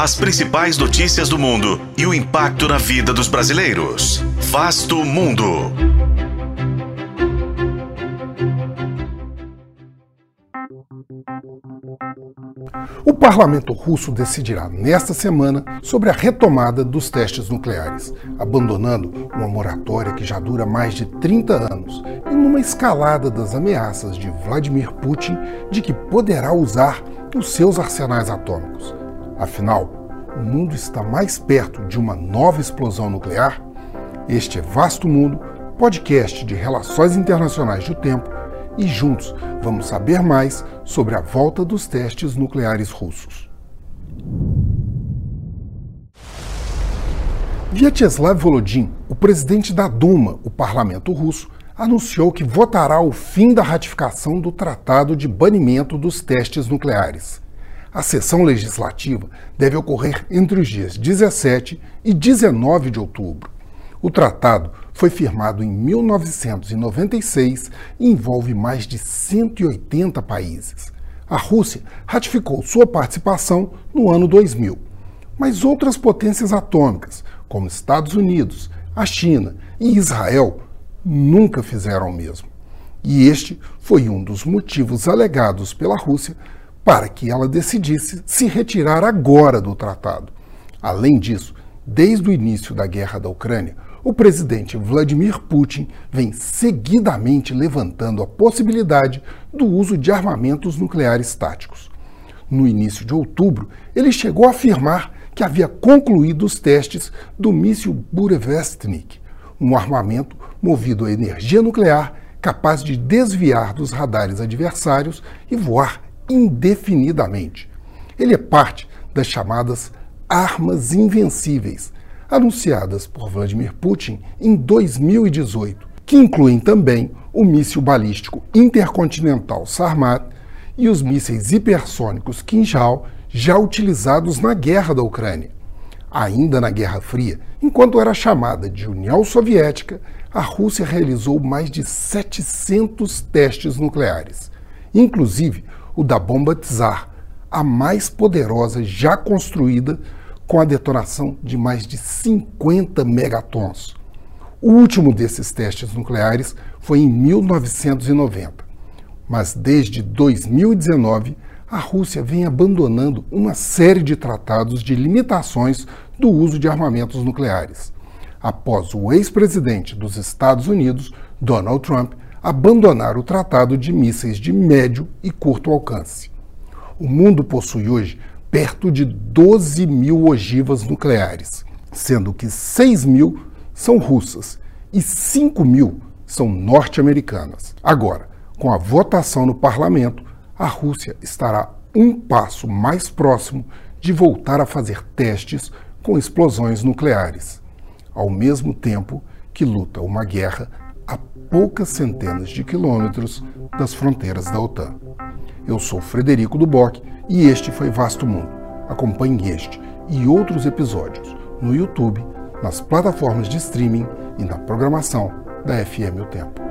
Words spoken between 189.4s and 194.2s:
no parlamento, a Rússia estará um passo mais próximo de